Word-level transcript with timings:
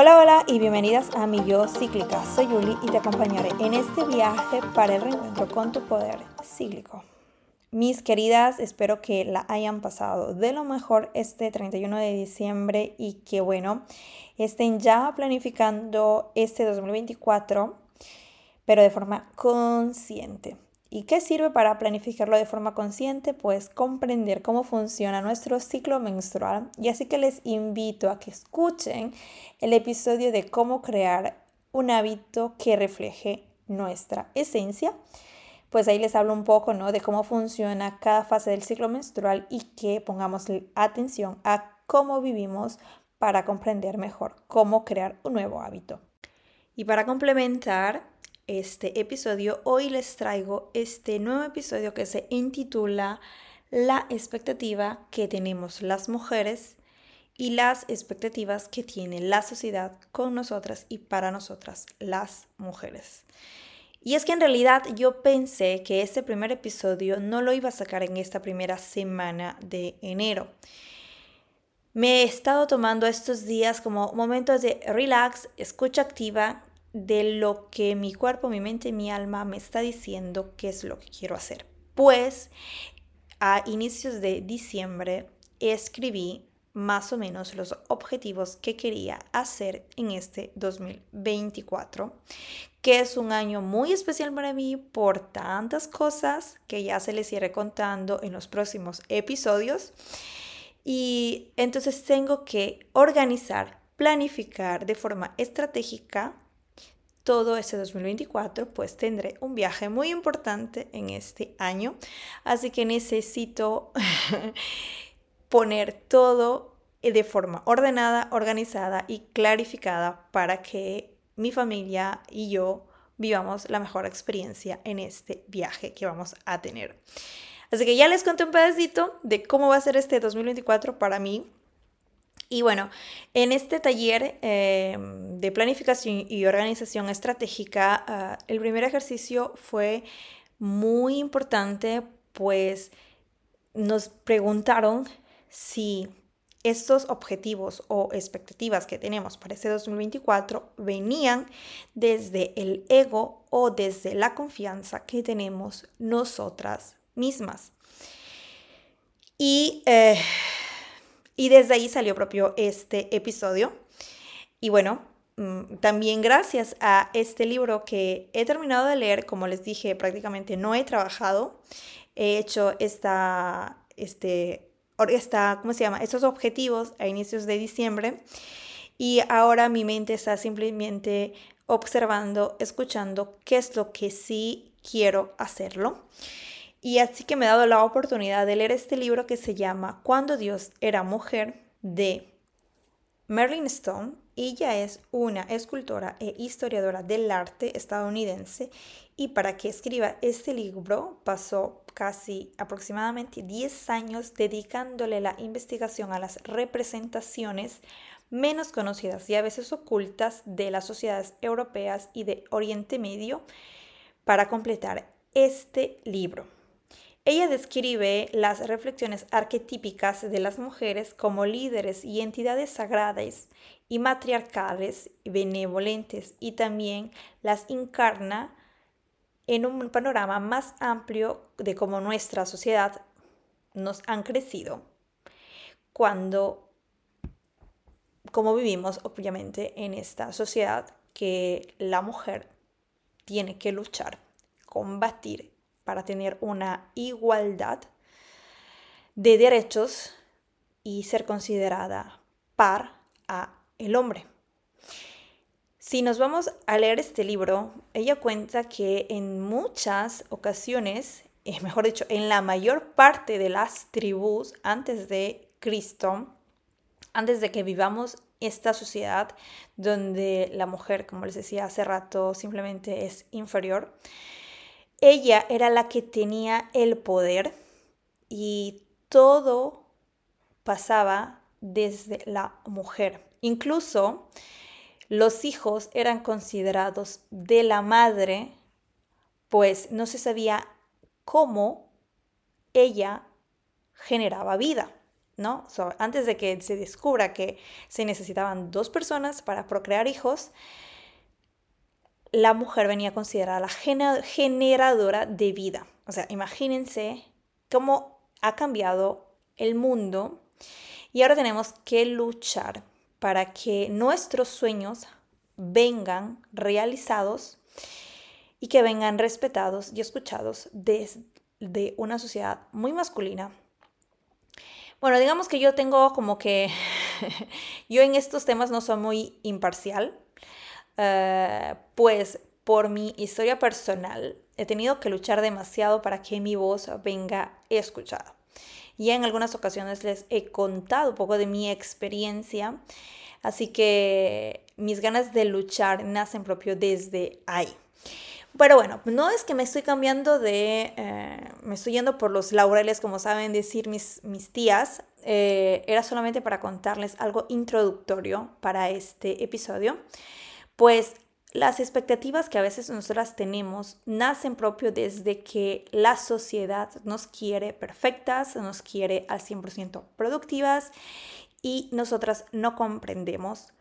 Hola, 0.00 0.16
hola 0.20 0.44
y 0.46 0.60
bienvenidas 0.60 1.10
a 1.16 1.26
mi 1.26 1.44
yo 1.44 1.66
cíclica. 1.66 2.24
Soy 2.24 2.46
Yuli 2.46 2.76
y 2.84 2.86
te 2.86 2.98
acompañaré 2.98 3.48
en 3.58 3.74
este 3.74 4.04
viaje 4.04 4.60
para 4.72 4.94
el 4.94 5.02
reencuentro 5.02 5.48
con 5.48 5.72
tu 5.72 5.80
poder 5.88 6.20
cíclico. 6.40 7.02
Mis 7.72 8.00
queridas, 8.02 8.60
espero 8.60 9.02
que 9.02 9.24
la 9.24 9.44
hayan 9.48 9.80
pasado 9.80 10.34
de 10.34 10.52
lo 10.52 10.62
mejor 10.62 11.10
este 11.14 11.50
31 11.50 11.96
de 11.96 12.12
diciembre 12.12 12.94
y 12.96 13.14
que 13.24 13.40
bueno, 13.40 13.82
estén 14.36 14.78
ya 14.78 15.14
planificando 15.16 16.30
este 16.36 16.64
2024, 16.64 17.74
pero 18.66 18.82
de 18.82 18.90
forma 18.90 19.28
consciente. 19.34 20.56
¿Y 20.90 21.02
qué 21.02 21.20
sirve 21.20 21.50
para 21.50 21.78
planificarlo 21.78 22.36
de 22.36 22.46
forma 22.46 22.74
consciente? 22.74 23.34
Pues 23.34 23.68
comprender 23.68 24.40
cómo 24.40 24.62
funciona 24.62 25.20
nuestro 25.20 25.60
ciclo 25.60 26.00
menstrual. 26.00 26.70
Y 26.78 26.88
así 26.88 27.06
que 27.06 27.18
les 27.18 27.42
invito 27.44 28.10
a 28.10 28.18
que 28.18 28.30
escuchen 28.30 29.12
el 29.60 29.74
episodio 29.74 30.32
de 30.32 30.48
cómo 30.48 30.80
crear 30.80 31.44
un 31.72 31.90
hábito 31.90 32.54
que 32.58 32.76
refleje 32.76 33.44
nuestra 33.66 34.30
esencia. 34.34 34.94
Pues 35.68 35.86
ahí 35.88 35.98
les 35.98 36.14
hablo 36.14 36.32
un 36.32 36.44
poco 36.44 36.72
¿no? 36.72 36.90
de 36.90 37.02
cómo 37.02 37.22
funciona 37.22 37.98
cada 38.00 38.24
fase 38.24 38.50
del 38.50 38.62
ciclo 38.62 38.88
menstrual 38.88 39.46
y 39.50 39.60
que 39.76 40.00
pongamos 40.00 40.46
atención 40.74 41.38
a 41.44 41.76
cómo 41.86 42.22
vivimos 42.22 42.78
para 43.18 43.44
comprender 43.44 43.98
mejor 43.98 44.36
cómo 44.46 44.86
crear 44.86 45.18
un 45.22 45.34
nuevo 45.34 45.60
hábito. 45.60 46.00
Y 46.74 46.84
para 46.84 47.04
complementar, 47.04 48.04
este 48.48 48.98
episodio, 48.98 49.60
hoy 49.64 49.90
les 49.90 50.16
traigo 50.16 50.70
este 50.72 51.18
nuevo 51.18 51.44
episodio 51.44 51.92
que 51.92 52.06
se 52.06 52.26
intitula 52.30 53.20
La 53.70 54.06
expectativa 54.08 55.06
que 55.10 55.28
tenemos 55.28 55.82
las 55.82 56.08
mujeres 56.08 56.76
y 57.36 57.50
las 57.50 57.84
expectativas 57.88 58.66
que 58.66 58.82
tiene 58.82 59.20
la 59.20 59.42
sociedad 59.42 59.92
con 60.12 60.34
nosotras 60.34 60.86
y 60.88 60.98
para 60.98 61.30
nosotras 61.30 61.84
las 61.98 62.48
mujeres. 62.56 63.24
Y 64.02 64.14
es 64.14 64.24
que 64.24 64.32
en 64.32 64.40
realidad 64.40 64.82
yo 64.94 65.22
pensé 65.22 65.82
que 65.82 66.00
este 66.00 66.22
primer 66.22 66.50
episodio 66.50 67.20
no 67.20 67.42
lo 67.42 67.52
iba 67.52 67.68
a 67.68 67.72
sacar 67.72 68.02
en 68.02 68.16
esta 68.16 68.40
primera 68.40 68.78
semana 68.78 69.58
de 69.60 69.96
enero. 70.00 70.48
Me 71.92 72.22
he 72.22 72.24
estado 72.24 72.66
tomando 72.66 73.06
estos 73.06 73.44
días 73.44 73.82
como 73.82 74.12
momentos 74.14 74.62
de 74.62 74.80
relax, 74.86 75.50
escucha 75.58 76.00
activa 76.00 76.64
de 76.92 77.34
lo 77.34 77.68
que 77.70 77.94
mi 77.94 78.14
cuerpo, 78.14 78.48
mi 78.48 78.60
mente 78.60 78.88
y 78.88 78.92
mi 78.92 79.10
alma 79.10 79.44
me 79.44 79.56
está 79.56 79.80
diciendo 79.80 80.54
qué 80.56 80.68
es 80.68 80.84
lo 80.84 80.98
que 80.98 81.08
quiero 81.08 81.34
hacer. 81.34 81.66
Pues 81.94 82.50
a 83.40 83.62
inicios 83.66 84.20
de 84.20 84.40
diciembre 84.40 85.28
escribí 85.60 86.44
más 86.72 87.12
o 87.12 87.18
menos 87.18 87.54
los 87.54 87.76
objetivos 87.88 88.56
que 88.56 88.76
quería 88.76 89.18
hacer 89.32 89.84
en 89.96 90.12
este 90.12 90.52
2024, 90.54 92.12
que 92.82 93.00
es 93.00 93.16
un 93.16 93.32
año 93.32 93.60
muy 93.60 93.92
especial 93.92 94.32
para 94.32 94.52
mí 94.52 94.76
por 94.76 95.32
tantas 95.32 95.88
cosas 95.88 96.56
que 96.68 96.84
ya 96.84 97.00
se 97.00 97.12
les 97.12 97.32
iré 97.32 97.50
contando 97.50 98.20
en 98.22 98.32
los 98.32 98.46
próximos 98.46 99.02
episodios. 99.08 99.92
Y 100.84 101.48
entonces 101.56 102.04
tengo 102.04 102.44
que 102.44 102.86
organizar, 102.92 103.80
planificar 103.96 104.86
de 104.86 104.94
forma 104.94 105.34
estratégica 105.36 106.36
todo 107.28 107.58
ese 107.58 107.76
2024, 107.76 108.70
pues 108.70 108.96
tendré 108.96 109.34
un 109.40 109.54
viaje 109.54 109.90
muy 109.90 110.08
importante 110.08 110.88
en 110.94 111.10
este 111.10 111.54
año. 111.58 111.94
Así 112.42 112.70
que 112.70 112.86
necesito 112.86 113.92
poner 115.50 115.92
todo 115.92 116.74
de 117.02 117.24
forma 117.24 117.60
ordenada, 117.66 118.30
organizada 118.32 119.04
y 119.08 119.24
clarificada 119.34 120.26
para 120.30 120.62
que 120.62 121.18
mi 121.36 121.52
familia 121.52 122.22
y 122.30 122.48
yo 122.48 122.86
vivamos 123.18 123.68
la 123.68 123.78
mejor 123.78 124.06
experiencia 124.06 124.80
en 124.84 124.98
este 124.98 125.44
viaje 125.48 125.92
que 125.92 126.06
vamos 126.06 126.34
a 126.46 126.62
tener. 126.62 126.98
Así 127.70 127.84
que 127.84 127.94
ya 127.94 128.08
les 128.08 128.24
conté 128.24 128.44
un 128.44 128.52
pedacito 128.52 129.20
de 129.22 129.42
cómo 129.42 129.68
va 129.68 129.76
a 129.76 129.82
ser 129.82 129.98
este 129.98 130.18
2024 130.18 130.98
para 130.98 131.18
mí 131.18 131.46
y 132.48 132.62
bueno, 132.62 132.88
en 133.34 133.52
este 133.52 133.78
taller 133.78 134.38
em, 134.40 135.38
de 135.38 135.52
planificación 135.52 136.24
y 136.28 136.46
organización 136.46 137.10
estratégica, 137.10 138.04
ah, 138.06 138.38
el 138.48 138.58
primer 138.60 138.84
ejercicio 138.84 139.52
fue 139.56 140.04
muy 140.58 141.18
importante, 141.18 142.02
pues 142.32 142.90
nos 143.74 144.08
preguntaron 144.08 145.06
si 145.50 146.08
estos 146.64 147.04
objetivos 147.08 147.82
o 147.88 148.08
expectativas 148.12 148.86
que 148.86 148.98
tenemos 148.98 149.36
para 149.36 149.54
este 149.54 149.68
2024 149.68 150.72
venían 150.76 151.46
desde 151.94 152.52
el 152.60 152.84
ego 152.88 153.44
o 153.50 153.70
desde 153.70 154.14
la 154.14 154.34
confianza 154.34 155.04
que 155.04 155.22
tenemos 155.22 155.86
nosotras 155.98 156.96
mismas. 157.14 157.72
Y 159.36 159.82
eh, 159.86 160.18
y 161.38 161.50
desde 161.50 161.74
ahí 161.74 161.88
salió 161.88 162.16
propio 162.16 162.52
este 162.56 163.14
episodio. 163.14 163.72
Y 164.60 164.70
bueno, 164.70 165.00
mm, 165.36 165.76
también 165.76 166.20
gracias 166.20 166.76
a 166.80 167.10
este 167.14 167.46
libro 167.46 167.84
que 167.84 168.28
he 168.32 168.44
terminado 168.44 168.86
de 168.88 168.96
leer, 168.96 169.24
como 169.24 169.46
les 169.46 169.62
dije, 169.62 169.94
prácticamente 169.94 170.56
no 170.56 170.74
he 170.74 170.82
trabajado. 170.82 171.60
He 172.16 172.38
hecho 172.38 172.74
esta, 172.80 173.78
este, 173.96 174.72
esta, 175.08 175.60
¿cómo 175.62 175.74
se 175.74 175.84
llama? 175.84 175.98
Estos 175.98 176.24
objetivos 176.24 176.94
a 176.98 177.06
inicios 177.06 177.46
de 177.46 177.56
diciembre. 177.56 178.24
Y 178.98 179.20
ahora 179.28 179.68
mi 179.68 179.84
mente 179.84 180.14
está 180.14 180.36
simplemente 180.36 181.34
observando, 181.66 182.56
escuchando 182.58 183.38
qué 183.44 183.58
es 183.58 183.76
lo 183.76 183.92
que 183.92 184.10
sí 184.10 184.72
quiero 184.82 185.36
hacerlo. 185.38 186.02
Y 186.80 186.98
así 186.98 187.24
que 187.24 187.36
me 187.36 187.46
he 187.46 187.48
dado 187.48 187.66
la 187.66 187.82
oportunidad 187.82 188.46
de 188.46 188.56
leer 188.56 188.72
este 188.72 188.96
libro 188.96 189.26
que 189.26 189.36
se 189.36 189.54
llama 189.54 190.00
Cuando 190.04 190.36
Dios 190.36 190.70
era 190.80 191.02
mujer 191.02 191.64
de 191.82 192.38
Marilyn 193.26 193.66
Stone. 193.66 194.12
Ella 194.36 194.76
es 194.78 195.00
una 195.10 195.42
escultora 195.42 196.16
e 196.20 196.34
historiadora 196.38 197.02
del 197.02 197.30
arte 197.32 197.76
estadounidense 197.76 198.70
y 199.16 199.28
para 199.28 199.56
que 199.56 199.68
escriba 199.68 200.16
este 200.22 200.54
libro 200.54 201.20
pasó 201.24 201.82
casi 201.92 202.52
aproximadamente 202.56 203.42
10 203.42 203.90
años 203.90 204.34
dedicándole 204.34 205.20
la 205.20 205.34
investigación 205.38 206.12
a 206.12 206.20
las 206.20 206.40
representaciones 206.44 207.80
menos 208.30 208.70
conocidas 208.70 209.28
y 209.28 209.34
a 209.34 209.42
veces 209.42 209.72
ocultas 209.72 210.42
de 210.44 210.70
las 210.70 210.86
sociedades 210.86 211.34
europeas 211.40 212.10
y 212.12 212.22
de 212.22 212.44
Oriente 212.50 213.00
Medio 213.00 213.42
para 214.24 214.48
completar 214.48 215.12
este 215.34 216.00
libro. 216.04 216.57
Ella 217.30 217.46
describe 217.46 218.30
las 218.32 218.66
reflexiones 218.68 219.26
arquetípicas 219.30 220.22
de 220.22 220.40
las 220.40 220.58
mujeres 220.58 221.12
como 221.12 221.44
líderes 221.44 222.02
y 222.02 222.22
entidades 222.22 222.70
sagradas 222.70 223.48
y 223.86 223.98
matriarcales 223.98 225.10
y 225.24 225.28
benevolentes 225.28 226.36
y 226.40 226.52
también 226.52 227.10
las 227.42 227.66
encarna 227.68 228.56
en 229.46 229.66
un 229.66 229.90
panorama 229.90 230.40
más 230.40 230.72
amplio 230.80 231.42
de 231.58 231.74
cómo 231.74 232.00
nuestra 232.00 232.46
sociedad 232.46 233.02
nos 233.74 234.02
han 234.06 234.22
crecido. 234.22 234.80
Cuando, 235.92 236.70
como 238.32 238.54
vivimos 238.54 239.00
obviamente 239.02 239.74
en 239.76 239.92
esta 239.92 240.32
sociedad 240.32 240.96
que 241.12 241.74
la 241.76 242.00
mujer 242.00 242.48
tiene 243.26 243.58
que 243.58 243.72
luchar, 243.72 244.18
combatir 244.64 245.57
para 245.88 246.04
tener 246.04 246.36
una 246.42 246.90
igualdad 246.94 247.78
de 249.14 249.38
derechos 249.38 250.14
y 250.82 251.04
ser 251.04 251.24
considerada 251.24 252.20
par 252.56 252.92
a 253.26 253.54
el 253.78 253.96
hombre. 253.96 254.26
Si 255.78 256.02
nos 256.02 256.18
vamos 256.18 256.50
a 256.66 256.76
leer 256.76 257.00
este 257.00 257.24
libro, 257.24 257.72
ella 257.94 258.16
cuenta 258.16 258.64
que 258.64 259.06
en 259.08 259.40
muchas 259.40 260.26
ocasiones, 260.28 261.24
eh, 261.46 261.58
mejor 261.62 261.86
dicho, 261.86 262.04
en 262.10 262.28
la 262.28 262.42
mayor 262.42 262.92
parte 262.92 263.38
de 263.38 263.48
las 263.48 263.86
tribus 263.90 264.52
antes 264.62 265.08
de 265.08 265.48
Cristo, 265.58 266.26
antes 267.14 267.40
de 267.40 267.50
que 267.50 267.62
vivamos 267.62 268.18
esta 268.40 268.74
sociedad 268.74 269.30
donde 269.78 270.50
la 270.52 270.66
mujer, 270.66 271.06
como 271.06 271.24
les 271.24 271.34
decía 271.34 271.64
hace 271.64 271.82
rato, 271.82 272.34
simplemente 272.34 273.06
es 273.06 273.24
inferior, 273.30 273.96
ella 275.00 275.46
era 275.48 275.70
la 275.70 275.88
que 275.88 276.02
tenía 276.02 276.70
el 276.74 276.98
poder 276.98 277.54
y 278.28 278.82
todo 279.08 279.86
pasaba 280.64 281.40
desde 281.60 282.22
la 282.26 282.54
mujer. 282.66 283.24
Incluso 283.40 284.28
los 285.08 285.44
hijos 285.44 285.88
eran 285.92 286.20
considerados 286.20 287.20
de 287.30 287.62
la 287.62 287.82
madre, 287.82 288.52
pues 289.48 289.90
no 289.90 290.06
se 290.06 290.18
sabía 290.18 290.68
cómo 291.24 291.90
ella 292.74 293.22
generaba 293.94 294.56
vida. 294.56 294.92
¿no? 295.38 295.68
antes 295.98 296.26
de 296.26 296.36
que 296.36 296.60
se 296.60 296.74
descubra 296.74 297.32
que 297.32 297.58
se 297.86 298.04
necesitaban 298.04 298.72
dos 298.72 298.90
personas 298.90 299.40
para 299.40 299.68
procrear 299.68 300.08
hijos, 300.08 300.50
la 302.32 302.54
mujer 302.54 302.86
venía 302.88 303.14
considerada 303.14 303.60
la 303.60 303.68
generadora 304.22 305.26
de 305.26 305.52
vida. 305.52 305.86
O 306.06 306.12
sea, 306.12 306.26
imagínense 306.28 307.24
cómo 307.70 308.20
ha 308.40 308.56
cambiado 308.56 309.26
el 309.56 309.74
mundo 309.74 310.40
y 311.12 311.22
ahora 311.22 311.34
tenemos 311.36 311.74
que 311.84 312.04
luchar 312.06 312.82
para 313.18 313.52
que 313.52 313.88
nuestros 313.90 314.48
sueños 314.48 315.06
vengan 315.56 316.40
realizados 316.52 317.58
y 318.60 318.68
que 318.68 318.82
vengan 318.82 319.18
respetados 319.18 319.92
y 319.92 320.00
escuchados 320.00 320.68
desde 320.72 321.94
una 321.96 322.18
sociedad 322.18 322.60
muy 322.72 322.92
masculina. 322.92 323.52
Bueno, 325.00 325.18
digamos 325.18 325.48
que 325.48 325.60
yo 325.60 325.74
tengo 325.74 326.12
como 326.12 326.38
que 326.38 326.70
yo 327.88 328.02
en 328.02 328.14
estos 328.14 328.44
temas 328.44 328.70
no 328.70 328.80
soy 328.80 328.96
muy 328.96 329.38
imparcial, 329.42 330.18
eh, 330.98 331.74
pues 331.94 332.40
por 332.64 332.90
mi 332.90 333.14
historia 333.16 333.58
personal 333.58 334.36
he 334.58 334.66
tenido 334.66 335.00
que 335.00 335.08
luchar 335.08 335.40
demasiado 335.40 336.02
para 336.02 336.20
que 336.20 336.40
mi 336.40 336.54
voz 336.54 336.90
venga 337.02 337.52
escuchada. 337.70 338.34
Y 338.98 339.10
en 339.10 339.24
algunas 339.24 339.54
ocasiones 339.54 340.04
les 340.04 340.26
he 340.28 340.50
contado 340.50 341.10
un 341.10 341.16
poco 341.16 341.38
de 341.38 341.46
mi 341.46 341.70
experiencia, 341.70 342.76
así 343.42 343.68
que 343.68 344.66
mis 344.76 345.00
ganas 345.00 345.32
de 345.32 345.44
luchar 345.44 346.04
nacen 346.04 346.42
propio 346.42 346.76
desde 346.76 347.38
ahí. 347.46 347.72
Pero 348.58 348.74
bueno, 348.74 349.00
no 349.04 349.30
es 349.30 349.44
que 349.44 349.54
me 349.54 349.62
estoy 349.62 349.82
cambiando 349.82 350.40
de, 350.40 350.92
eh, 350.96 351.48
me 351.62 351.76
estoy 351.76 351.92
yendo 351.92 352.18
por 352.18 352.32
los 352.32 352.50
laureles, 352.50 353.00
como 353.00 353.20
saben 353.20 353.52
decir 353.52 353.88
mis, 353.88 354.24
mis 354.24 354.50
tías. 354.50 355.04
Eh, 355.22 355.84
era 355.86 356.02
solamente 356.02 356.40
para 356.40 356.58
contarles 356.58 357.14
algo 357.18 357.46
introductorio 357.48 358.50
para 358.60 358.90
este 358.90 359.44
episodio. 359.44 359.96
Pues 360.78 361.16
las 361.52 361.80
expectativas 361.80 362.48
que 362.48 362.56
a 362.56 362.62
veces 362.62 362.88
nosotras 362.88 363.34
tenemos 363.34 363.96
nacen 364.06 364.54
propio 364.54 364.92
desde 364.92 365.42
que 365.42 365.86
la 365.90 366.16
sociedad 366.16 366.88
nos 367.02 367.26
quiere 367.26 367.72
perfectas, 367.72 368.54
nos 368.54 368.82
quiere 368.82 369.26
al 369.28 369.40
100% 369.40 370.04
productivas 370.14 370.92
y 371.62 371.88
nosotras 371.90 372.44
no 372.52 372.76
comprendemos 372.76 373.72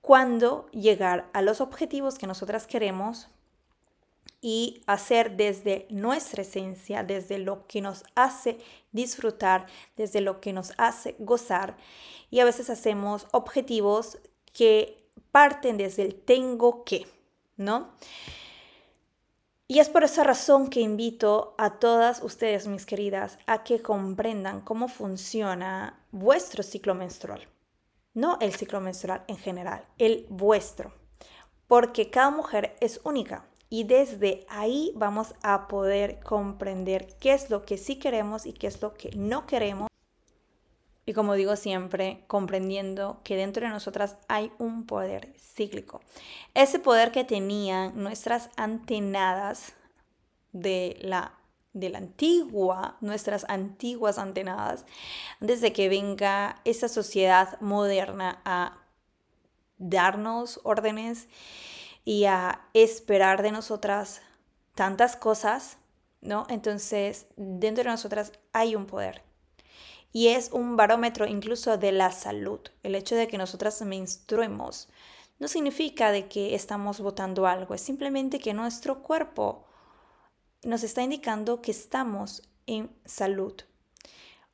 cuándo 0.00 0.70
llegar 0.70 1.28
a 1.34 1.42
los 1.42 1.60
objetivos 1.60 2.16
que 2.16 2.26
nosotras 2.26 2.66
queremos 2.66 3.28
y 4.40 4.82
hacer 4.86 5.36
desde 5.36 5.86
nuestra 5.90 6.40
esencia, 6.40 7.02
desde 7.02 7.36
lo 7.36 7.66
que 7.66 7.82
nos 7.82 8.04
hace 8.14 8.56
disfrutar, 8.90 9.66
desde 9.98 10.22
lo 10.22 10.40
que 10.40 10.54
nos 10.54 10.72
hace 10.78 11.14
gozar. 11.18 11.76
Y 12.30 12.40
a 12.40 12.46
veces 12.46 12.70
hacemos 12.70 13.26
objetivos 13.32 14.16
que 14.54 15.05
parten 15.36 15.76
desde 15.76 16.02
el 16.02 16.14
tengo 16.14 16.82
que, 16.82 17.06
¿no? 17.58 17.90
Y 19.68 19.80
es 19.80 19.90
por 19.90 20.02
esa 20.02 20.24
razón 20.24 20.70
que 20.70 20.80
invito 20.80 21.54
a 21.58 21.78
todas 21.78 22.22
ustedes, 22.22 22.66
mis 22.66 22.86
queridas, 22.86 23.38
a 23.44 23.62
que 23.62 23.82
comprendan 23.82 24.62
cómo 24.62 24.88
funciona 24.88 26.00
vuestro 26.10 26.62
ciclo 26.62 26.94
menstrual. 26.94 27.46
No 28.14 28.38
el 28.40 28.54
ciclo 28.54 28.80
menstrual 28.80 29.24
en 29.28 29.36
general, 29.36 29.84
el 29.98 30.24
vuestro. 30.30 30.94
Porque 31.66 32.08
cada 32.08 32.30
mujer 32.30 32.74
es 32.80 33.02
única 33.04 33.44
y 33.68 33.84
desde 33.84 34.46
ahí 34.48 34.90
vamos 34.94 35.34
a 35.42 35.68
poder 35.68 36.18
comprender 36.20 37.08
qué 37.20 37.34
es 37.34 37.50
lo 37.50 37.66
que 37.66 37.76
sí 37.76 37.98
queremos 37.98 38.46
y 38.46 38.54
qué 38.54 38.68
es 38.68 38.80
lo 38.80 38.94
que 38.94 39.10
no 39.14 39.46
queremos 39.46 39.90
y 41.08 41.12
como 41.12 41.34
digo 41.34 41.54
siempre, 41.54 42.24
comprendiendo 42.26 43.20
que 43.22 43.36
dentro 43.36 43.64
de 43.64 43.72
nosotras 43.72 44.16
hay 44.26 44.50
un 44.58 44.86
poder 44.86 45.32
cíclico. 45.38 46.00
Ese 46.52 46.80
poder 46.80 47.12
que 47.12 47.22
tenían 47.22 48.02
nuestras 48.02 48.50
antenadas 48.56 49.74
de 50.52 50.98
la, 51.00 51.38
antigua, 51.94 52.96
nuestras 53.00 53.44
antiguas 53.48 54.18
antenadas, 54.18 54.84
antes 55.40 55.60
de 55.60 55.72
que 55.72 55.88
venga 55.88 56.60
esa 56.64 56.88
sociedad 56.88 57.60
moderna 57.60 58.40
a 58.44 58.78
darnos 59.78 60.58
órdenes 60.64 61.28
y 62.04 62.24
a 62.24 62.62
esperar 62.74 63.42
de 63.42 63.52
nosotras 63.52 64.22
tantas 64.74 65.16
cosas, 65.16 65.78
¿no? 66.20 66.46
Entonces, 66.48 67.26
dentro 67.36 67.84
de 67.84 67.90
nosotras 67.90 68.32
hay 68.52 68.74
un 68.74 68.86
poder 68.86 69.25
y 70.12 70.28
es 70.28 70.50
un 70.52 70.76
barómetro 70.76 71.26
incluso 71.26 71.76
de 71.78 71.92
la 71.92 72.10
salud. 72.10 72.60
El 72.82 72.94
hecho 72.94 73.14
de 73.14 73.28
que 73.28 73.38
nosotras 73.38 73.80
menstruemos 73.82 74.88
no 75.38 75.48
significa 75.48 76.12
de 76.12 76.28
que 76.28 76.54
estamos 76.54 77.00
votando 77.00 77.46
algo, 77.46 77.74
es 77.74 77.82
simplemente 77.82 78.38
que 78.38 78.54
nuestro 78.54 79.02
cuerpo 79.02 79.66
nos 80.62 80.82
está 80.82 81.02
indicando 81.02 81.60
que 81.60 81.70
estamos 81.70 82.42
en 82.66 82.90
salud. 83.04 83.54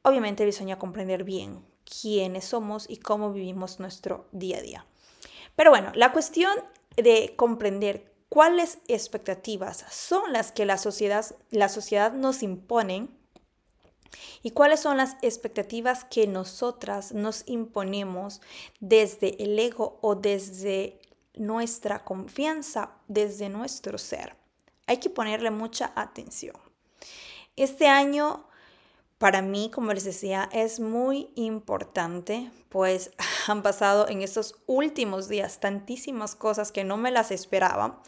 Obviamente 0.02 0.44
a 0.72 0.78
comprender 0.78 1.25
bien 1.25 1.64
quiénes 1.84 2.46
somos 2.46 2.88
y 2.88 2.96
cómo 2.98 3.32
vivimos 3.32 3.78
nuestro 3.78 4.26
día 4.32 4.58
a 4.58 4.62
día. 4.62 4.87
Pero 5.56 5.70
bueno, 5.70 5.93
la 5.94 6.12
cuestión 6.12 6.52
de 6.96 7.34
comprender 7.37 8.12
cuáles 8.28 8.78
expectativas 8.88 9.84
son 9.90 10.32
las 10.32 10.52
que 10.52 10.66
la 10.66 10.78
sociedad, 10.78 11.25
la 11.50 11.69
sociedad 11.69 12.12
nos 12.12 12.43
imponen 12.43 13.10
¿Y 14.42 14.50
cuáles 14.50 14.80
son 14.80 14.96
las 14.96 15.16
expectativas 15.22 16.04
que 16.04 16.26
nosotras 16.26 17.12
nos 17.12 17.44
imponemos 17.46 18.40
desde 18.80 19.42
el 19.42 19.58
ego 19.58 19.98
o 20.02 20.14
desde 20.14 21.00
nuestra 21.34 22.04
confianza, 22.04 22.92
desde 23.08 23.48
nuestro 23.48 23.98
ser? 23.98 24.36
Hay 24.86 24.98
que 24.98 25.10
ponerle 25.10 25.50
mucha 25.50 25.92
atención. 25.94 26.56
Este 27.56 27.88
año 27.88 28.46
para 29.22 29.40
mí, 29.40 29.70
como 29.72 29.92
les 29.92 30.02
decía, 30.02 30.48
es 30.52 30.80
muy 30.80 31.30
importante, 31.36 32.50
pues 32.68 33.12
han 33.46 33.62
pasado 33.62 34.08
en 34.08 34.20
estos 34.20 34.56
últimos 34.66 35.28
días 35.28 35.60
tantísimas 35.60 36.34
cosas 36.34 36.72
que 36.72 36.82
no 36.82 36.96
me 36.96 37.12
las 37.12 37.30
esperaba 37.30 38.02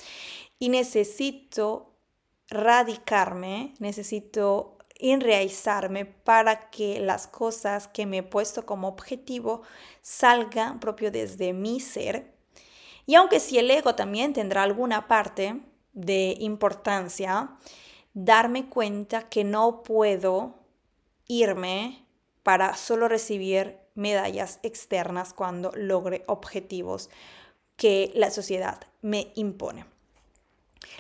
y 0.59 0.71
necesito 0.71 1.93
radicarme, 2.49 3.75
necesito 3.79 4.77
enraizarme 5.13 6.07
para 6.07 6.71
que 6.71 6.99
las 6.99 7.27
cosas 7.27 7.89
que 7.89 8.07
me 8.07 8.19
he 8.19 8.23
puesto 8.23 8.65
como 8.65 8.89
objetivo 8.89 9.63
salgan 10.01 10.81
propio 10.81 11.11
desde 11.11 11.53
mi 11.53 11.81
ser. 11.81 12.33
Y 13.07 13.15
aunque 13.17 13.39
si 13.39 13.59
el 13.59 13.71
ego 13.71 13.95
también 13.95 14.33
tendrá 14.33 14.63
alguna 14.63 15.07
parte 15.07 15.61
de 15.93 16.37
importancia, 16.41 17.51
darme 18.15 18.69
cuenta 18.69 19.29
que 19.29 19.45
no 19.45 19.83
puedo 19.83 20.55
irme 21.29 22.07
para 22.43 22.77
solo 22.77 23.09
recibir 23.09 23.79
medallas 23.95 24.59
externas 24.63 25.35
cuando 25.35 25.71
logre 25.75 26.25
objetivos 26.27 27.11
que 27.77 28.11
la 28.15 28.31
sociedad 28.31 28.81
me 29.03 29.33
impone. 29.35 29.85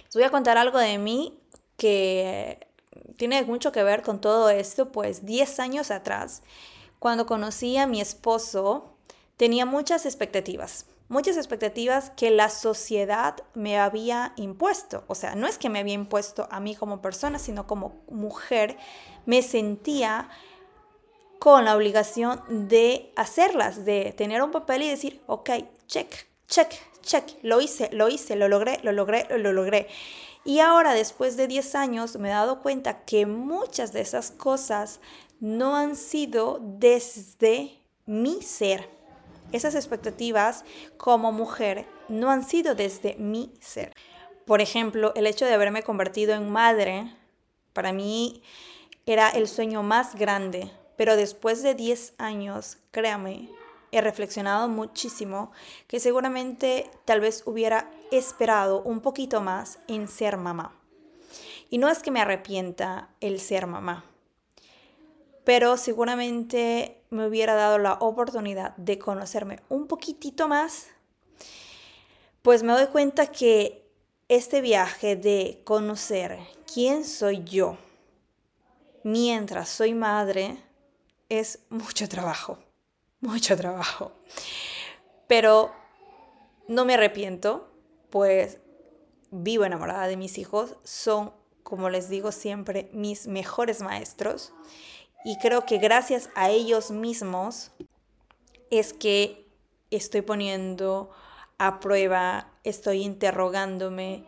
Les 0.04 0.14
voy 0.14 0.24
a 0.24 0.30
contar 0.30 0.58
algo 0.58 0.78
de 0.78 0.98
mí 0.98 1.40
que 1.76 2.63
tiene 3.16 3.42
mucho 3.44 3.72
que 3.72 3.82
ver 3.82 4.02
con 4.02 4.20
todo 4.20 4.50
esto, 4.50 4.90
pues 4.92 5.24
10 5.24 5.60
años 5.60 5.90
atrás, 5.90 6.42
cuando 6.98 7.26
conocí 7.26 7.76
a 7.76 7.86
mi 7.86 8.00
esposo, 8.00 8.94
tenía 9.36 9.66
muchas 9.66 10.06
expectativas, 10.06 10.86
muchas 11.08 11.36
expectativas 11.36 12.10
que 12.10 12.30
la 12.30 12.48
sociedad 12.48 13.36
me 13.54 13.78
había 13.78 14.32
impuesto. 14.36 15.04
O 15.06 15.14
sea, 15.14 15.34
no 15.34 15.46
es 15.46 15.58
que 15.58 15.68
me 15.68 15.80
había 15.80 15.94
impuesto 15.94 16.48
a 16.50 16.60
mí 16.60 16.74
como 16.74 17.02
persona, 17.02 17.38
sino 17.38 17.66
como 17.66 18.02
mujer, 18.08 18.76
me 19.26 19.42
sentía 19.42 20.28
con 21.38 21.66
la 21.66 21.76
obligación 21.76 22.40
de 22.48 23.12
hacerlas, 23.16 23.84
de 23.84 24.14
tener 24.16 24.42
un 24.42 24.50
papel 24.50 24.82
y 24.82 24.88
decir, 24.88 25.20
ok, 25.26 25.50
check, 25.86 26.26
check, 26.48 26.72
check, 27.02 27.24
lo 27.42 27.60
hice, 27.60 27.90
lo 27.92 28.08
hice, 28.08 28.34
lo 28.34 28.48
logré, 28.48 28.78
lo 28.82 28.92
logré, 28.92 29.26
lo 29.28 29.52
logré. 29.52 29.88
Y 30.44 30.60
ahora, 30.60 30.92
después 30.92 31.36
de 31.36 31.48
10 31.48 31.74
años, 31.74 32.16
me 32.16 32.28
he 32.28 32.32
dado 32.32 32.60
cuenta 32.60 33.04
que 33.04 33.24
muchas 33.24 33.92
de 33.92 34.02
esas 34.02 34.30
cosas 34.30 35.00
no 35.40 35.76
han 35.76 35.96
sido 35.96 36.60
desde 36.62 37.78
mi 38.04 38.42
ser. 38.42 38.88
Esas 39.52 39.74
expectativas 39.74 40.64
como 40.98 41.32
mujer 41.32 41.86
no 42.08 42.30
han 42.30 42.44
sido 42.44 42.74
desde 42.74 43.14
mi 43.16 43.54
ser. 43.60 43.92
Por 44.46 44.60
ejemplo, 44.60 45.12
el 45.16 45.26
hecho 45.26 45.46
de 45.46 45.54
haberme 45.54 45.82
convertido 45.82 46.34
en 46.34 46.50
madre, 46.50 47.10
para 47.72 47.92
mí 47.92 48.42
era 49.06 49.30
el 49.30 49.48
sueño 49.48 49.82
más 49.82 50.14
grande, 50.14 50.70
pero 50.96 51.16
después 51.16 51.62
de 51.62 51.74
10 51.74 52.14
años, 52.18 52.78
créame, 52.90 53.48
he 53.96 54.00
reflexionado 54.00 54.68
muchísimo 54.68 55.52
que 55.86 56.00
seguramente 56.00 56.90
tal 57.04 57.20
vez 57.20 57.42
hubiera 57.46 57.90
esperado 58.10 58.82
un 58.82 59.00
poquito 59.00 59.40
más 59.40 59.78
en 59.88 60.08
ser 60.08 60.36
mamá. 60.36 60.74
Y 61.70 61.78
no 61.78 61.88
es 61.88 62.00
que 62.00 62.10
me 62.10 62.20
arrepienta 62.20 63.08
el 63.20 63.40
ser 63.40 63.66
mamá, 63.66 64.04
pero 65.44 65.76
seguramente 65.76 67.00
me 67.10 67.26
hubiera 67.26 67.54
dado 67.54 67.78
la 67.78 67.94
oportunidad 67.94 68.76
de 68.76 68.98
conocerme 68.98 69.60
un 69.68 69.86
poquitito 69.86 70.48
más, 70.48 70.88
pues 72.42 72.62
me 72.62 72.72
doy 72.72 72.86
cuenta 72.88 73.28
que 73.28 73.88
este 74.28 74.60
viaje 74.60 75.16
de 75.16 75.62
conocer 75.64 76.38
quién 76.72 77.04
soy 77.04 77.44
yo 77.44 77.78
mientras 79.04 79.68
soy 79.68 79.94
madre 79.94 80.56
es 81.28 81.60
mucho 81.68 82.08
trabajo, 82.08 82.58
mucho 83.24 83.56
trabajo. 83.56 84.12
Pero 85.26 85.72
no 86.68 86.84
me 86.84 86.94
arrepiento, 86.94 87.70
pues 88.10 88.58
vivo 89.30 89.64
enamorada 89.64 90.06
de 90.06 90.16
mis 90.16 90.38
hijos, 90.38 90.76
son, 90.84 91.32
como 91.62 91.90
les 91.90 92.08
digo 92.08 92.30
siempre, 92.30 92.88
mis 92.92 93.26
mejores 93.26 93.80
maestros. 93.80 94.52
Y 95.24 95.38
creo 95.38 95.64
que 95.64 95.78
gracias 95.78 96.30
a 96.34 96.50
ellos 96.50 96.90
mismos 96.90 97.72
es 98.70 98.92
que 98.92 99.48
estoy 99.90 100.22
poniendo 100.22 101.10
a 101.58 101.80
prueba, 101.80 102.52
estoy 102.62 103.02
interrogándome 103.02 104.24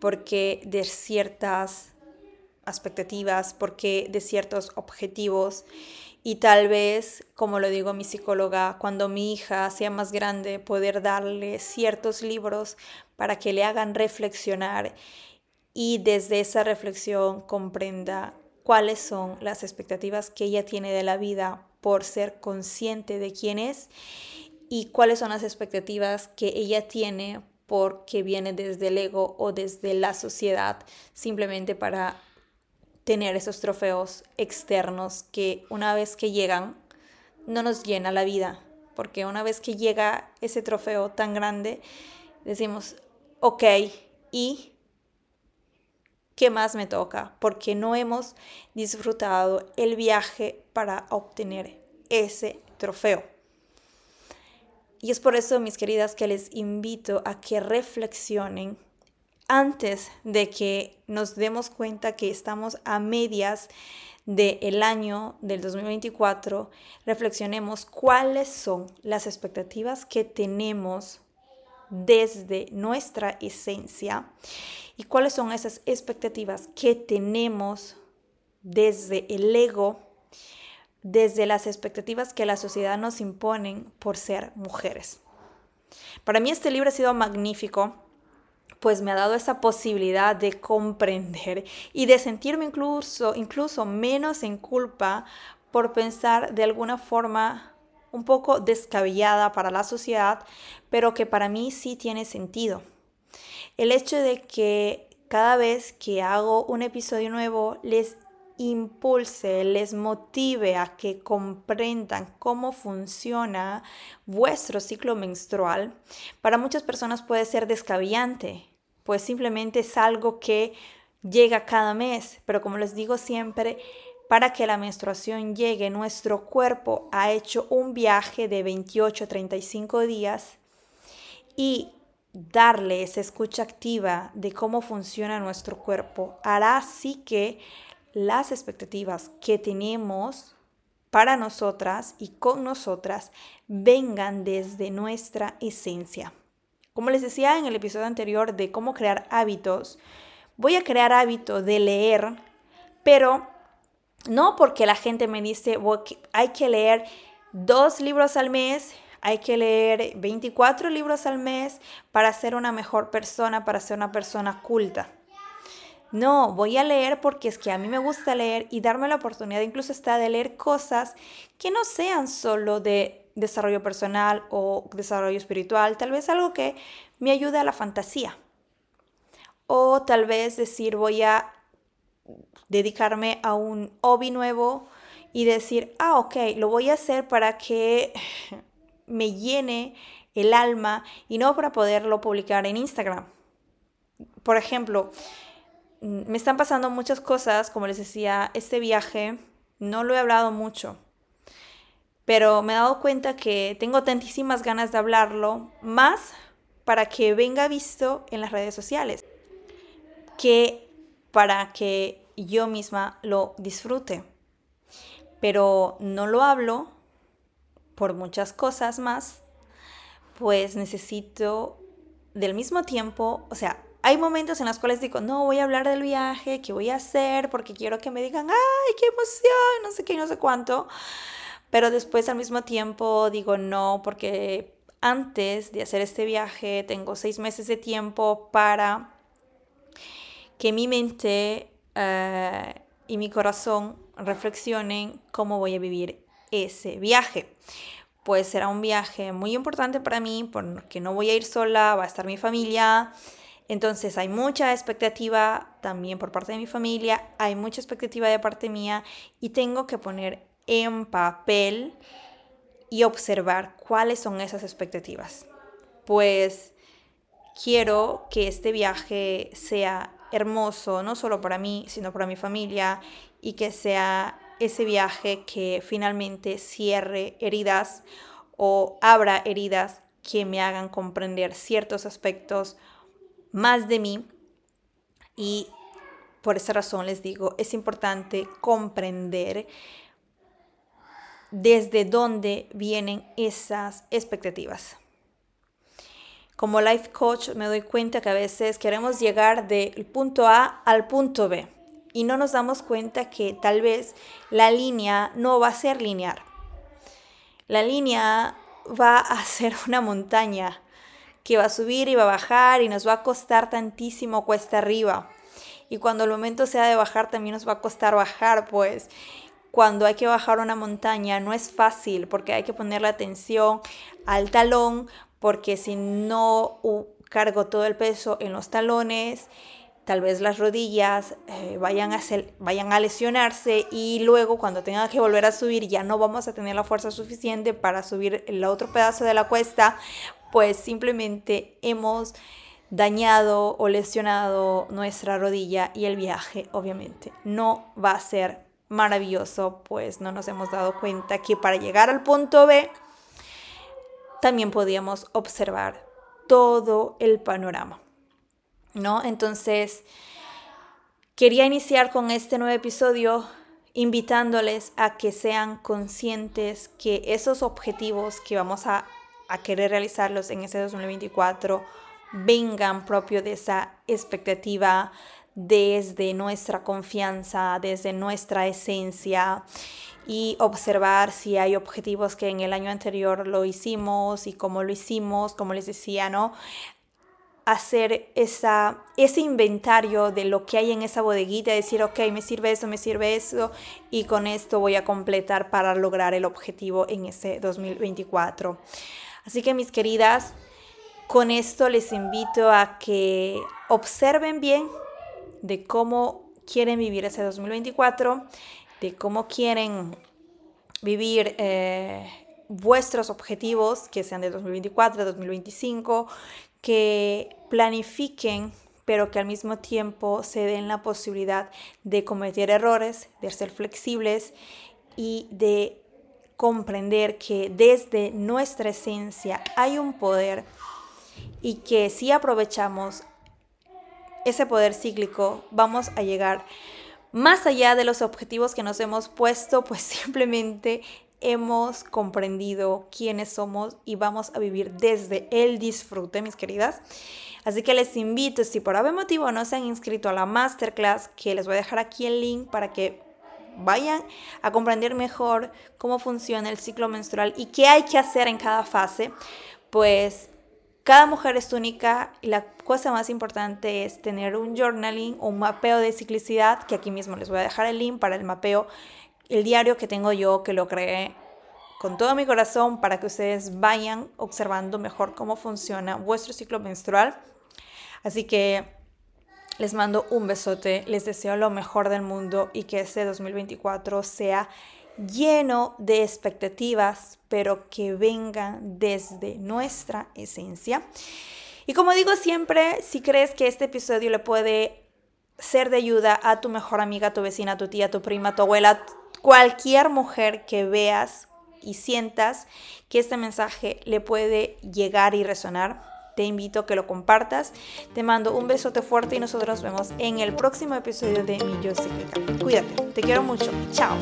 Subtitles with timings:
[0.00, 1.92] porque de ciertas
[2.66, 5.64] expectativas, porque de ciertos objetivos
[6.26, 10.58] y tal vez, como lo digo a mi psicóloga, cuando mi hija sea más grande,
[10.58, 12.78] poder darle ciertos libros
[13.16, 14.94] para que le hagan reflexionar
[15.74, 21.66] y desde esa reflexión comprenda cuáles son las expectativas que ella tiene de la vida
[21.82, 23.90] por ser consciente de quién es
[24.70, 29.92] y cuáles son las expectativas que ella tiene porque viene desde el ego o desde
[29.92, 30.78] la sociedad
[31.12, 32.16] simplemente para
[33.04, 36.76] tener esos trofeos externos que una vez que llegan
[37.46, 38.60] no nos llena la vida,
[38.96, 41.82] porque una vez que llega ese trofeo tan grande,
[42.44, 42.96] decimos,
[43.40, 43.62] ok,
[44.32, 44.72] ¿y
[46.34, 47.36] qué más me toca?
[47.38, 48.34] Porque no hemos
[48.74, 53.22] disfrutado el viaje para obtener ese trofeo.
[55.00, 58.78] Y es por eso, mis queridas, que les invito a que reflexionen
[59.48, 63.68] antes de que nos demos cuenta que estamos a medias
[64.26, 66.70] del año del 2024,
[67.04, 71.20] reflexionemos cuáles son las expectativas que tenemos
[71.90, 74.26] desde nuestra esencia
[74.96, 77.96] y cuáles son esas expectativas que tenemos
[78.62, 80.00] desde el ego,
[81.02, 85.20] desde las expectativas que la sociedad nos imponen por ser mujeres.
[86.24, 87.94] Para mí este libro ha sido magnífico
[88.80, 94.58] pues me ha dado esa posibilidad de comprender y de sentirme incluso, incluso menos en
[94.58, 95.24] culpa
[95.70, 97.72] por pensar de alguna forma
[98.12, 100.44] un poco descabellada para la sociedad,
[100.90, 102.82] pero que para mí sí tiene sentido.
[103.76, 108.16] El hecho de que cada vez que hago un episodio nuevo les
[108.58, 113.82] impulse, les motive a que comprendan cómo funciona
[114.26, 115.94] vuestro ciclo menstrual,
[116.40, 120.72] para muchas personas puede ser descabellante pues simplemente es algo que
[121.22, 123.78] llega cada mes, pero como les digo siempre,
[124.28, 130.00] para que la menstruación llegue, nuestro cuerpo ha hecho un viaje de 28 a 35
[130.00, 130.56] días
[131.54, 131.92] y
[132.32, 137.60] darle esa escucha activa de cómo funciona nuestro cuerpo hará así que
[138.14, 140.54] las expectativas que tenemos
[141.10, 143.30] para nosotras y con nosotras
[143.68, 146.32] vengan desde nuestra esencia.
[146.92, 149.98] Como les decía en el episodio anterior de cómo crear hábitos,
[150.56, 152.36] voy a crear hábito de leer,
[153.02, 153.46] pero
[154.28, 155.78] no porque la gente me dice
[156.32, 157.04] hay que leer
[157.52, 161.80] dos libros al mes, hay que leer 24 libros al mes
[162.12, 165.10] para ser una mejor persona, para ser una persona culta.
[166.14, 169.16] No, voy a leer porque es que a mí me gusta leer y darme la
[169.16, 171.16] oportunidad incluso está de leer cosas
[171.58, 176.76] que no sean solo de desarrollo personal o desarrollo espiritual, tal vez algo que
[177.18, 178.38] me ayude a la fantasía.
[179.66, 181.52] O tal vez decir voy a
[182.68, 184.86] dedicarme a un hobby nuevo
[185.32, 188.12] y decir, ah, ok, lo voy a hacer para que
[189.08, 189.96] me llene
[190.36, 193.26] el alma y no para poderlo publicar en Instagram.
[194.44, 195.10] Por ejemplo,
[196.04, 199.38] me están pasando muchas cosas, como les decía, este viaje
[199.78, 200.98] no lo he hablado mucho,
[202.24, 206.32] pero me he dado cuenta que tengo tantísimas ganas de hablarlo, más
[206.84, 209.24] para que venga visto en las redes sociales,
[210.36, 210.90] que
[211.30, 214.24] para que yo misma lo disfrute.
[215.40, 216.88] Pero no lo hablo
[217.94, 219.42] por muchas cosas más,
[220.38, 221.78] pues necesito
[222.34, 225.88] del mismo tiempo, o sea, hay momentos en los cuales digo, no, voy a hablar
[225.88, 229.92] del viaje, que voy a hacer, porque quiero que me digan, ay, qué emoción, no
[229.92, 230.88] sé qué, no sé cuánto.
[231.70, 237.38] Pero después al mismo tiempo digo no, porque antes de hacer este viaje tengo seis
[237.38, 239.14] meses de tiempo para
[240.58, 242.74] que mi mente eh,
[243.06, 247.56] y mi corazón reflexionen cómo voy a vivir ese viaje.
[248.22, 252.04] Pues será un viaje muy importante para mí porque no voy a ir sola, va
[252.04, 253.10] a estar mi familia.
[253.68, 258.68] Entonces hay mucha expectativa también por parte de mi familia, hay mucha expectativa de parte
[258.68, 259.04] mía
[259.40, 261.94] y tengo que poner en papel
[262.90, 265.46] y observar cuáles son esas expectativas.
[266.04, 266.74] Pues
[267.62, 273.00] quiero que este viaje sea hermoso, no solo para mí, sino para mi familia,
[273.40, 278.02] y que sea ese viaje que finalmente cierre heridas
[278.56, 282.76] o abra heridas que me hagan comprender ciertos aspectos
[283.54, 284.28] más de mí.
[285.36, 285.68] Y
[286.42, 289.66] por esa razón les digo, es importante comprender
[291.50, 294.96] desde dónde vienen esas expectativas.
[296.56, 301.06] Como life coach me doy cuenta que a veces queremos llegar del punto A al
[301.06, 301.68] punto B
[302.12, 304.14] y no nos damos cuenta que tal vez
[304.50, 306.40] la línea no va a ser lineal.
[307.68, 308.56] La línea
[309.00, 310.80] va a ser una montaña
[311.44, 314.78] que va a subir y va a bajar y nos va a costar tantísimo cuesta
[314.78, 315.30] arriba.
[315.88, 319.08] Y cuando el momento sea de bajar también nos va a costar bajar, pues
[319.70, 323.80] cuando hay que bajar una montaña no es fácil porque hay que ponerle atención
[324.24, 325.08] al talón,
[325.38, 326.80] porque si no
[327.28, 329.48] cargo todo el peso en los talones,
[330.04, 332.20] tal vez las rodillas eh, vayan, a
[332.58, 336.54] vayan a lesionarse y luego cuando tenga que volver a subir ya no vamos a
[336.54, 339.98] tener la fuerza suficiente para subir el otro pedazo de la cuesta,
[340.54, 342.32] pues simplemente hemos
[342.88, 350.20] dañado o lesionado nuestra rodilla y el viaje obviamente no va a ser maravilloso, pues
[350.20, 352.88] no nos hemos dado cuenta que para llegar al punto B
[354.40, 356.06] también podíamos observar
[356.46, 358.00] todo el panorama.
[358.92, 359.24] ¿No?
[359.24, 360.04] Entonces,
[361.34, 363.44] quería iniciar con este nuevo episodio
[363.92, 369.04] invitándoles a que sean conscientes que esos objetivos que vamos a,
[369.48, 371.84] a querer realizarlos en ese 2024
[372.34, 375.12] vengan propio de esa expectativa
[375.54, 379.62] desde nuestra confianza, desde nuestra esencia
[380.26, 384.92] y observar si hay objetivos que en el año anterior lo hicimos y cómo lo
[384.92, 386.52] hicimos, como les decía, ¿no?
[387.66, 392.72] Hacer esa, ese inventario de lo que hay en esa bodeguita, decir, ok, me sirve
[392.72, 393.70] eso, me sirve eso,
[394.10, 398.78] y con esto voy a completar para lograr el objetivo en ese 2024.
[399.44, 400.54] Así que mis queridas,
[401.26, 404.88] con esto les invito a que observen bien
[405.62, 408.46] de cómo quieren vivir ese 2024
[409.04, 410.16] de cómo quieren
[411.02, 412.26] vivir eh,
[412.68, 416.26] vuestros objetivos, que sean de 2024, 2025,
[416.80, 418.72] que planifiquen,
[419.04, 421.70] pero que al mismo tiempo se den la posibilidad
[422.04, 424.54] de cometer errores, de ser flexibles
[425.16, 426.00] y de
[426.56, 430.64] comprender que desde nuestra esencia hay un poder
[431.60, 433.22] y que si aprovechamos
[434.44, 436.64] ese poder cíclico vamos a llegar
[437.32, 441.02] más allá de los objetivos que nos hemos puesto, pues simplemente
[441.40, 447.00] hemos comprendido quiénes somos y vamos a vivir desde el disfrute, mis queridas.
[447.64, 451.28] Así que les invito, si por algún motivo no se han inscrito a la masterclass,
[451.28, 453.23] que les voy a dejar aquí el link para que
[453.76, 454.22] vayan
[454.62, 458.84] a comprender mejor cómo funciona el ciclo menstrual y qué hay que hacer en cada
[458.84, 459.32] fase,
[459.90, 460.50] pues
[461.04, 465.58] cada mujer es única y la cosa más importante es tener un journaling o un
[465.58, 468.86] mapeo de ciclicidad, que aquí mismo les voy a dejar el link para el mapeo,
[469.50, 471.34] el diario que tengo yo, que lo creé
[472.00, 477.34] con todo mi corazón para que ustedes vayan observando mejor cómo funciona vuestro ciclo menstrual.
[478.22, 478.93] Así que
[479.78, 484.68] les mando un besote, les deseo lo mejor del mundo y que este 2024 sea
[485.16, 491.02] lleno de expectativas, pero que vengan desde nuestra esencia.
[491.86, 495.02] Y como digo siempre, si crees que este episodio le puede
[495.58, 499.04] ser de ayuda a tu mejor amiga, tu vecina, tu tía, tu prima, tu abuela,
[499.42, 501.48] cualquier mujer que veas
[501.80, 502.66] y sientas
[503.08, 507.72] que este mensaje le puede llegar y resonar, te invito a que lo compartas.
[508.14, 511.80] Te mando un besote fuerte y nosotros nos vemos en el próximo episodio de Mi
[511.82, 512.40] Yo Cíclica.
[512.62, 513.70] Cuídate, te quiero mucho.
[513.92, 514.16] Chao.